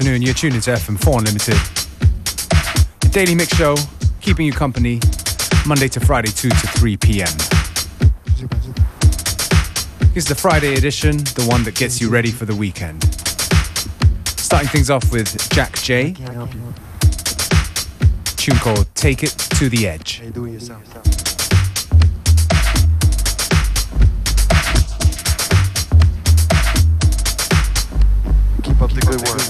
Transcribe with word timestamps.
Afternoon. 0.00 0.22
You're 0.22 0.32
tuned 0.32 0.54
into 0.54 0.70
FM4 0.70 1.18
Unlimited. 1.18 1.56
The 3.00 3.08
Daily 3.12 3.34
Mix 3.34 3.54
Show, 3.54 3.76
keeping 4.22 4.46
you 4.46 4.52
company 4.52 4.98
Monday 5.66 5.88
to 5.88 6.00
Friday, 6.00 6.30
2 6.30 6.48
to 6.48 6.56
3 6.56 6.96
p.m. 6.96 7.28
This 10.14 10.24
is 10.24 10.24
the 10.24 10.34
Friday 10.34 10.72
edition, 10.72 11.18
the 11.18 11.46
one 11.46 11.64
that 11.64 11.74
gets 11.74 12.00
you 12.00 12.08
ready 12.08 12.30
for 12.30 12.46
the 12.46 12.56
weekend. 12.56 13.04
Starting 14.24 14.70
things 14.70 14.88
off 14.88 15.12
with 15.12 15.36
Jack 15.50 15.74
J. 15.82 16.14
Tune 18.36 18.56
called 18.56 18.86
Take 18.94 19.22
It 19.22 19.36
to 19.58 19.68
the 19.68 19.86
Edge. 19.86 20.22
Keep 28.62 28.80
up 28.80 28.90
the 28.92 29.00
good 29.06 29.20
work. 29.28 29.49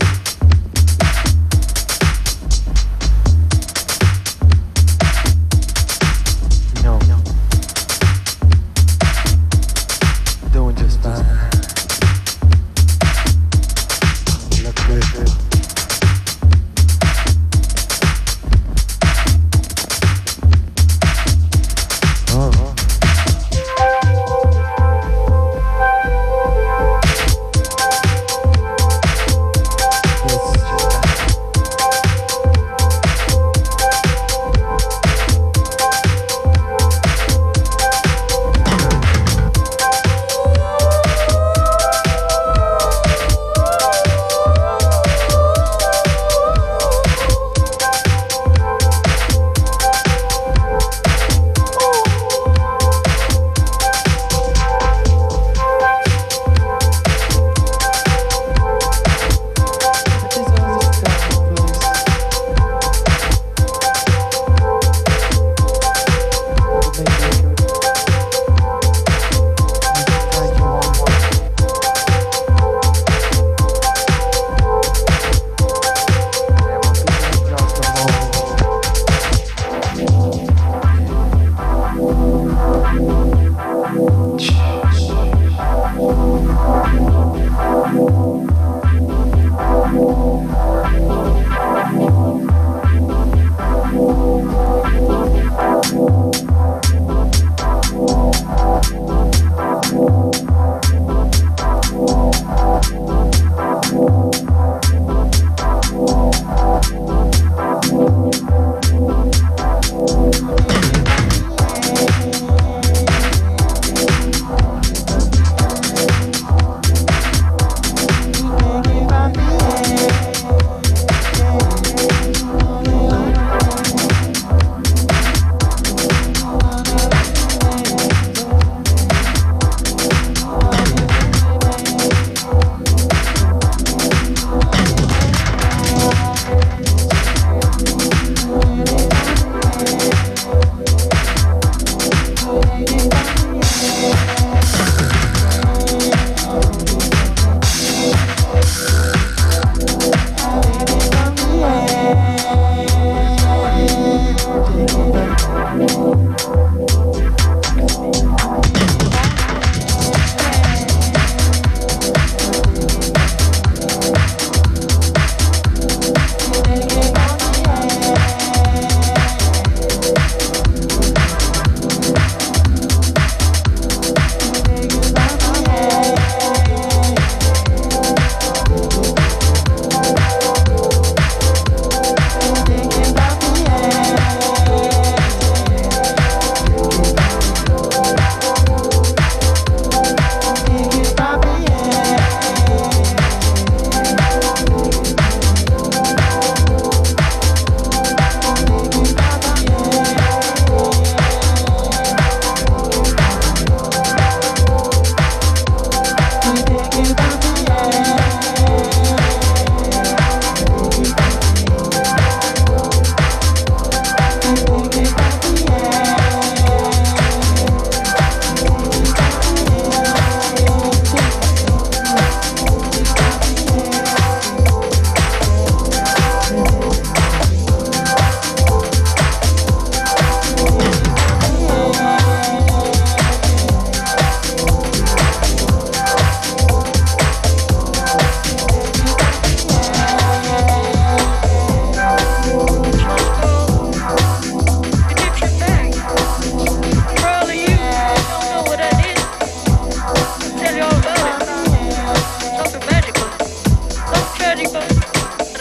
Anybody 254.61 254.95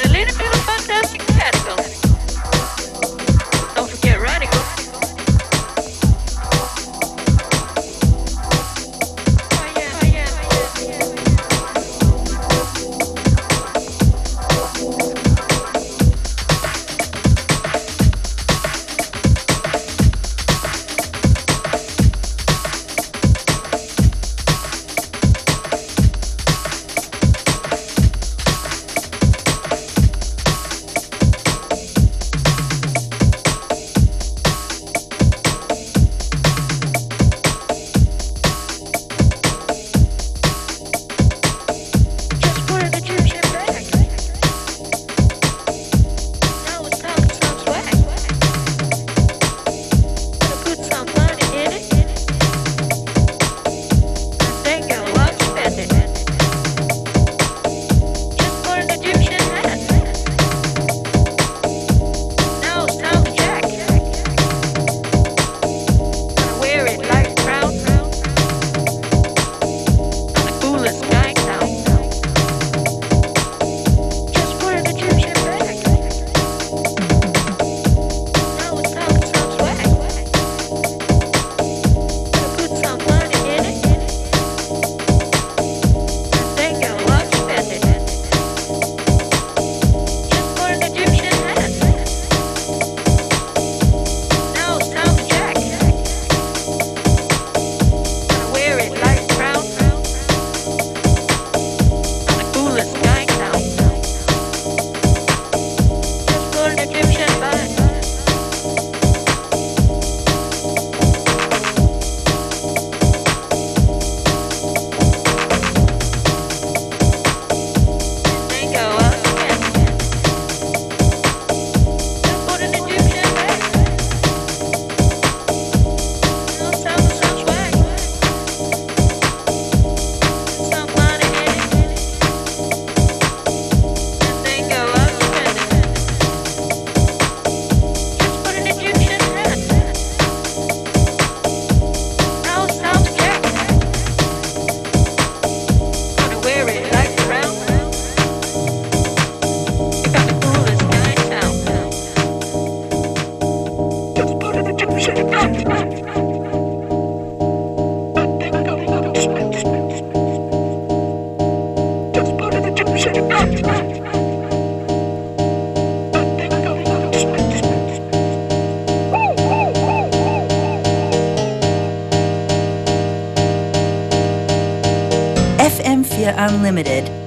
related 0.04 0.36
to 0.36 0.59
Philadelphia 176.84 177.19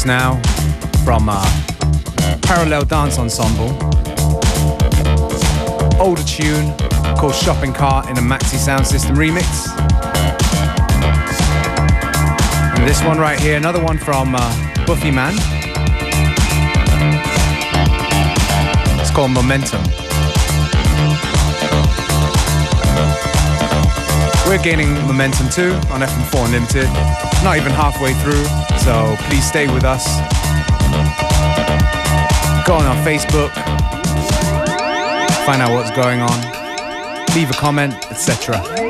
just 0.00 0.06
now 0.06 0.40
from 1.04 1.28
uh, 1.28 1.44
Parallel 2.40 2.86
Dance 2.86 3.18
Ensemble. 3.18 3.68
Older 6.00 6.22
tune 6.22 6.74
called 7.18 7.34
Shopping 7.34 7.74
Cart 7.74 8.08
in 8.08 8.16
a 8.16 8.22
Maxi 8.22 8.56
Sound 8.56 8.86
System 8.86 9.14
remix. 9.16 9.68
And 12.78 12.88
this 12.88 13.04
one 13.04 13.18
right 13.18 13.38
here, 13.38 13.58
another 13.58 13.82
one 13.82 13.98
from 13.98 14.34
uh, 14.34 14.40
Buffy 14.86 15.10
Man. 15.10 15.34
It's 19.00 19.10
called 19.10 19.32
Momentum. 19.32 19.82
We're 24.46 24.62
gaining 24.62 24.94
momentum 25.06 25.50
too 25.50 25.72
on 25.92 26.00
FM4 26.00 26.46
Unlimited. 26.46 26.88
Not 27.44 27.58
even 27.58 27.72
halfway 27.72 28.14
through, 28.14 28.46
so 28.84 29.16
please 29.28 29.46
stay 29.46 29.66
with 29.72 29.84
us. 29.84 30.06
Go 32.66 32.74
on 32.74 32.84
our 32.86 33.04
Facebook, 33.04 33.52
find 35.44 35.62
out 35.62 35.72
what's 35.72 35.90
going 35.90 36.20
on, 36.20 37.34
leave 37.34 37.50
a 37.50 37.54
comment, 37.54 37.94
etc. 38.10 38.89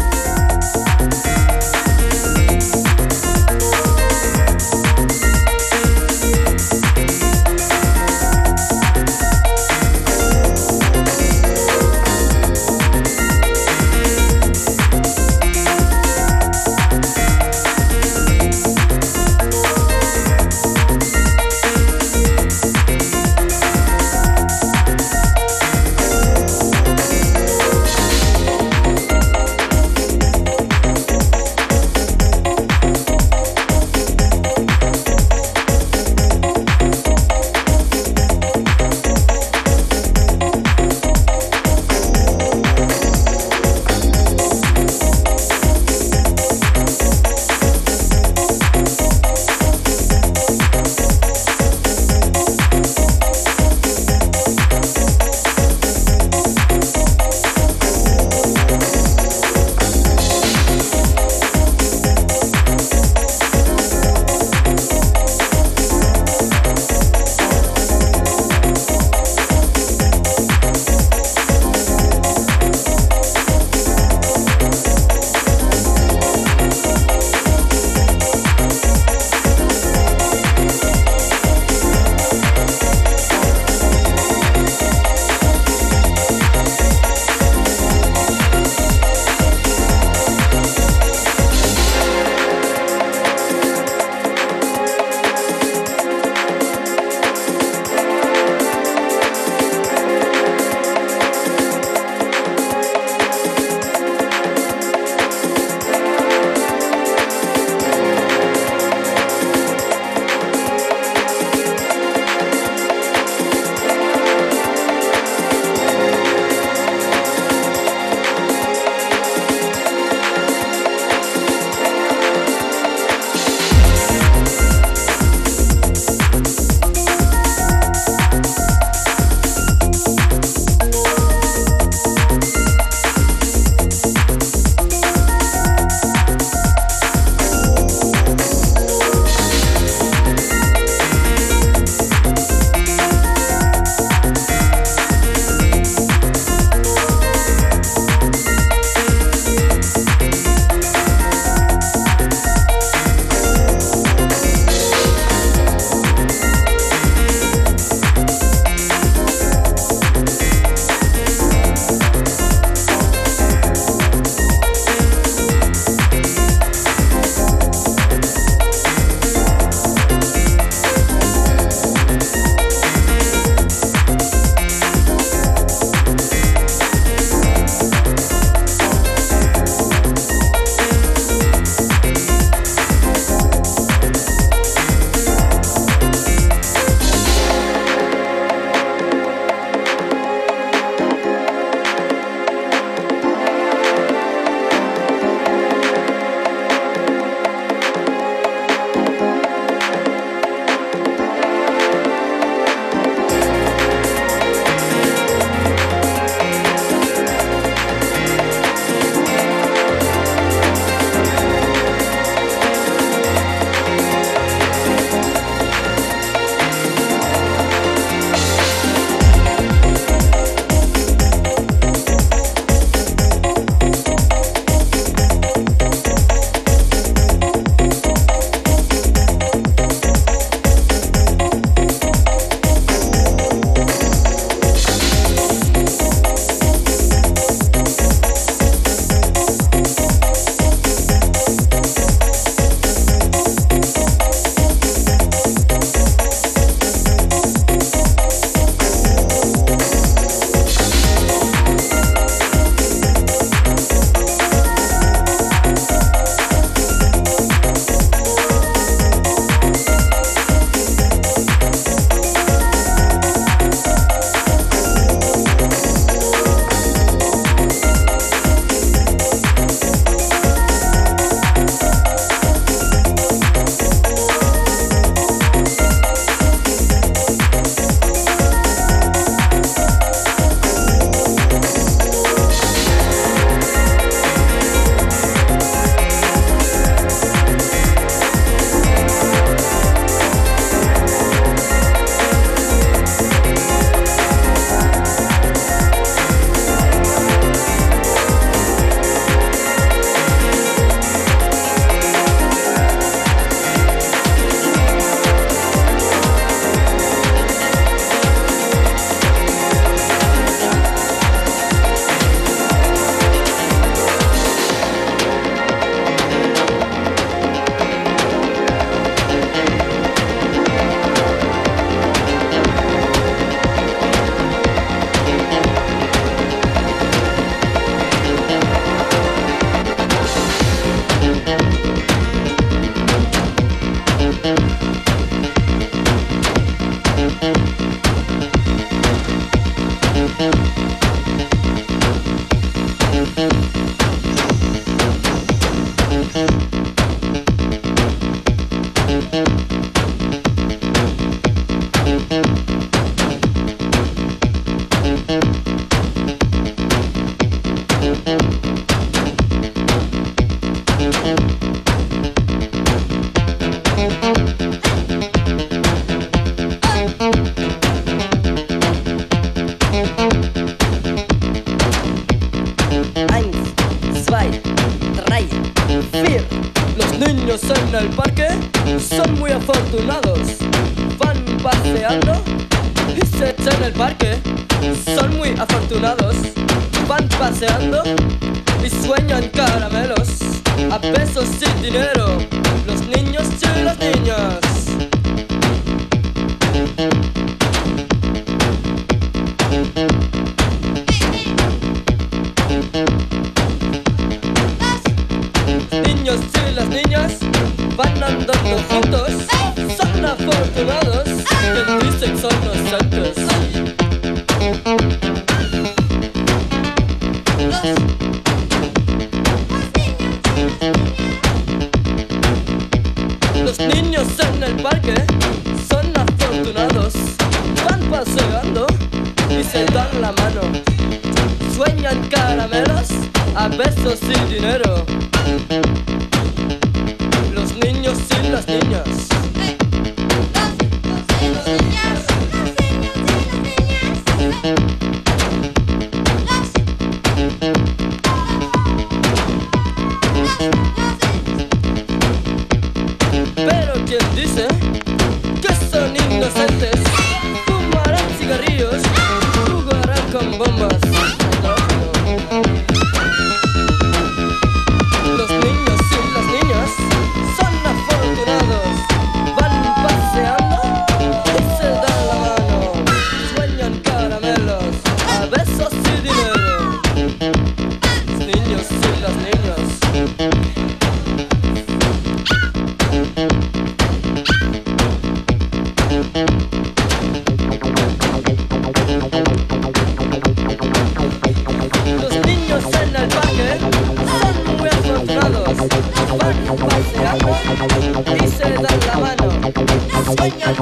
I 500.43 500.81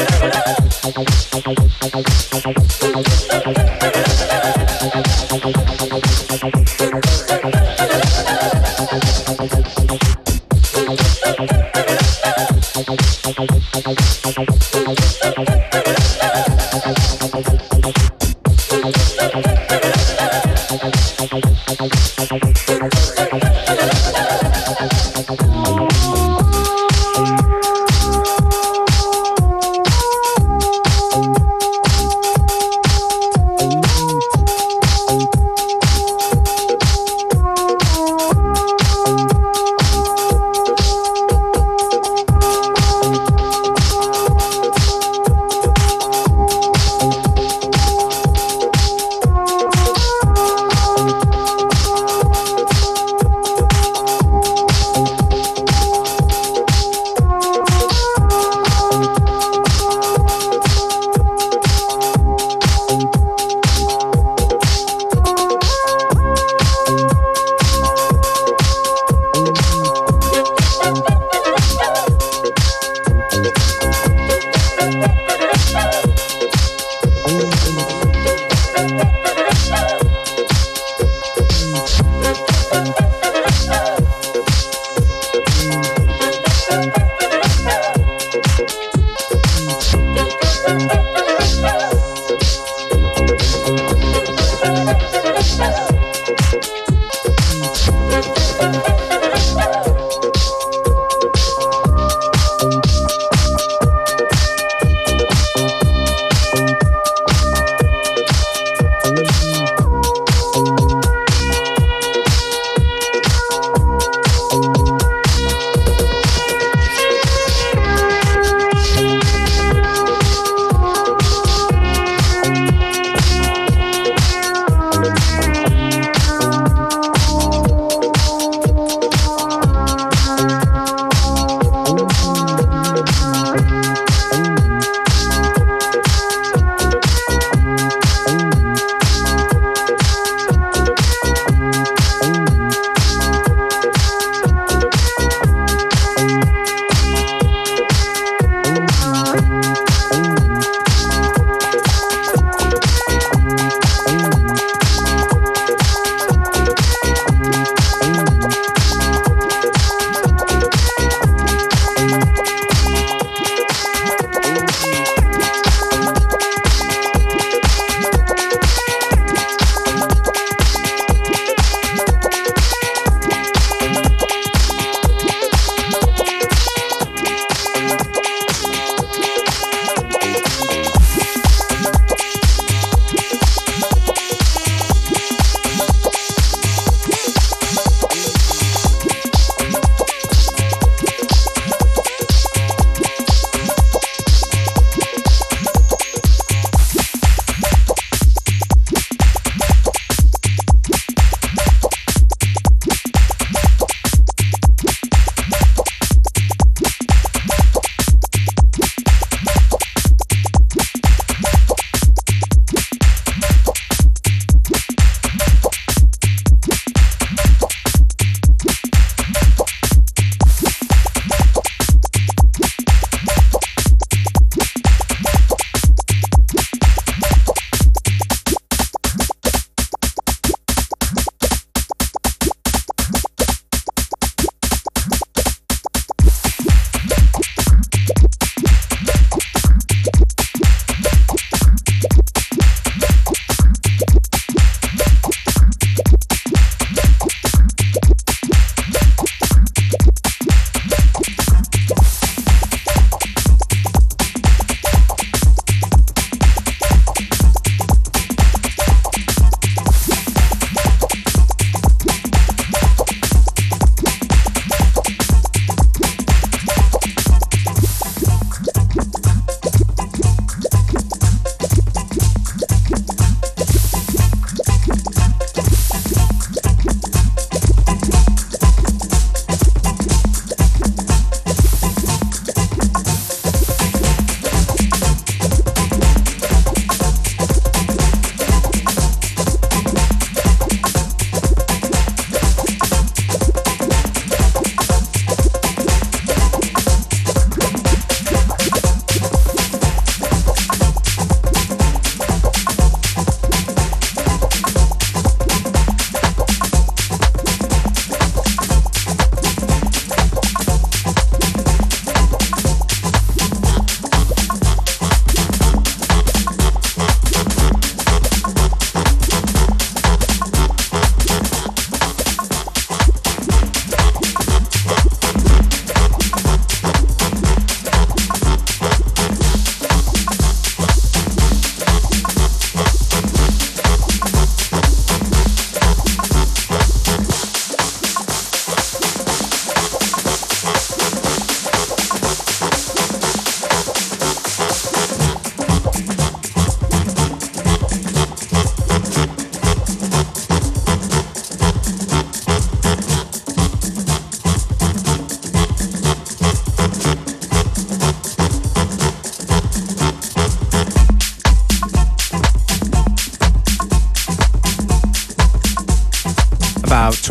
Thank 0.83 0.97
you. 6.55 6.60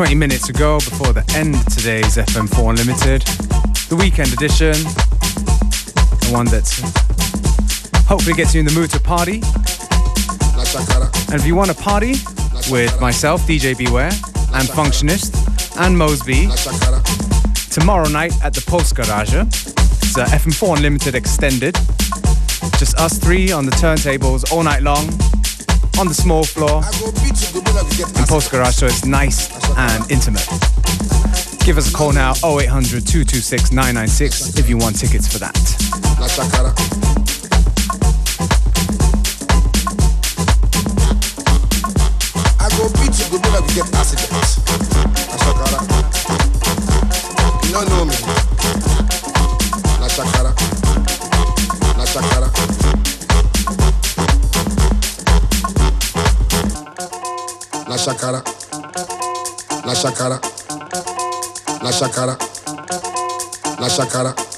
20 0.01 0.15
minutes 0.15 0.49
ago 0.49 0.79
before 0.79 1.13
the 1.13 1.23
end 1.37 1.55
of 1.55 1.67
today's 1.67 2.17
FM4 2.17 2.71
Unlimited, 2.71 3.21
the 3.91 3.97
weekend 3.97 4.33
edition, 4.33 4.73
the 4.73 6.31
one 6.33 6.47
that 6.47 6.65
hopefully 8.09 8.35
gets 8.35 8.55
you 8.55 8.61
in 8.61 8.65
the 8.65 8.73
mood 8.73 8.89
to 8.89 8.99
party. 8.99 9.43
And 11.31 11.39
if 11.39 11.47
you 11.47 11.55
want 11.55 11.69
to 11.69 11.77
party 11.77 12.15
with 12.71 12.99
myself, 12.99 13.43
DJ 13.43 13.77
Beware, 13.77 14.09
and 14.55 14.67
Functionist, 14.73 15.37
and 15.79 15.99
Mosby, 15.99 16.49
tomorrow 17.71 18.09
night 18.09 18.33
at 18.43 18.55
the 18.55 18.65
Post 18.67 18.97
Garage, 18.97 19.35
it's 19.35 20.17
uh, 20.17 20.23
a 20.23 20.25
FM4 20.25 20.79
Unlimited 20.79 21.15
extended. 21.15 21.75
Just 22.79 22.99
us 22.99 23.19
three 23.19 23.53
on 23.53 23.67
the 23.67 23.73
turntables 23.73 24.51
all 24.51 24.63
night 24.63 24.81
long. 24.81 25.11
On 25.99 26.09
the 26.09 26.15
small 26.15 26.45
floor 26.45 26.83
in 28.19 28.27
Post 28.27 28.51
Garage, 28.51 28.75
so 28.75 28.87
it's 28.87 29.05
nice 29.05 29.51
and 29.77 30.11
intimate. 30.11 30.47
Give 31.65 31.77
us 31.79 31.93
a 31.93 31.95
call 31.95 32.13
now 32.13 32.33
0800 32.45 33.07
226 33.07 33.73
996 33.73 34.59
if 34.59 34.69
you 34.69 34.79
want 34.79 34.99
tickets 34.99 35.31
for 35.31 35.39
that. 35.39 35.55
Go 42.81 42.89
beat 42.95 43.19
you, 43.19 43.39
go 43.39 43.51
like 43.51 43.67
we 43.67 43.75
get. 43.75 44.60
Shakara. 58.01 58.43
la 59.85 59.95
Shakara. 59.95 60.41
la 61.83 61.91
Shakara. 61.93 62.37
la 63.79 63.89
Shakara. 63.89 64.50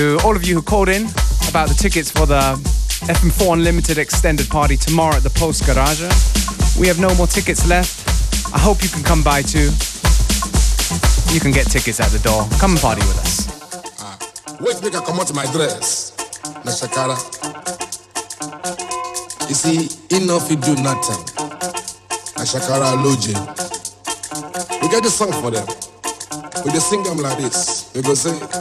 To 0.00 0.18
all 0.24 0.34
of 0.34 0.42
you 0.46 0.54
who 0.54 0.62
called 0.62 0.88
in 0.88 1.02
about 1.50 1.68
the 1.68 1.74
tickets 1.74 2.10
for 2.10 2.24
the 2.24 2.40
FM4 3.12 3.52
Unlimited 3.52 3.98
extended 3.98 4.48
party 4.48 4.74
tomorrow 4.74 5.16
at 5.16 5.22
the 5.22 5.28
Post 5.28 5.66
Garage. 5.66 6.00
We 6.80 6.86
have 6.86 6.98
no 6.98 7.14
more 7.16 7.26
tickets 7.26 7.68
left. 7.68 7.92
I 8.54 8.58
hope 8.58 8.82
you 8.82 8.88
can 8.88 9.02
come 9.02 9.22
by 9.22 9.42
too. 9.42 9.68
You 11.34 11.40
can 11.44 11.52
get 11.52 11.66
tickets 11.68 12.00
at 12.00 12.08
the 12.16 12.20
door. 12.24 12.48
Come 12.58 12.72
and 12.72 12.80
party 12.80 13.02
with 13.02 13.18
us. 13.18 13.34
Uh, 14.00 14.16
wait, 14.64 14.82
make 14.82 14.94
I 14.94 15.04
come 15.04 15.20
out 15.20 15.34
my 15.34 15.44
dress. 15.52 16.16
Na 16.64 16.72
Shakara. 16.72 17.16
You 19.50 19.54
see, 19.54 19.76
enough 20.16 20.48
you 20.48 20.56
do 20.56 20.80
nothing. 20.80 21.20
Na 22.40 22.44
Shakara. 22.48 22.96
We 24.80 24.88
get 24.88 25.02
the 25.02 25.10
song 25.10 25.32
for 25.42 25.50
them. 25.50 25.68
We 26.64 26.72
just 26.72 26.88
sing 26.88 27.02
them 27.02 27.18
like 27.18 27.36
this. 27.36 27.92
We 27.94 28.00
go 28.00 28.14
say. 28.14 28.59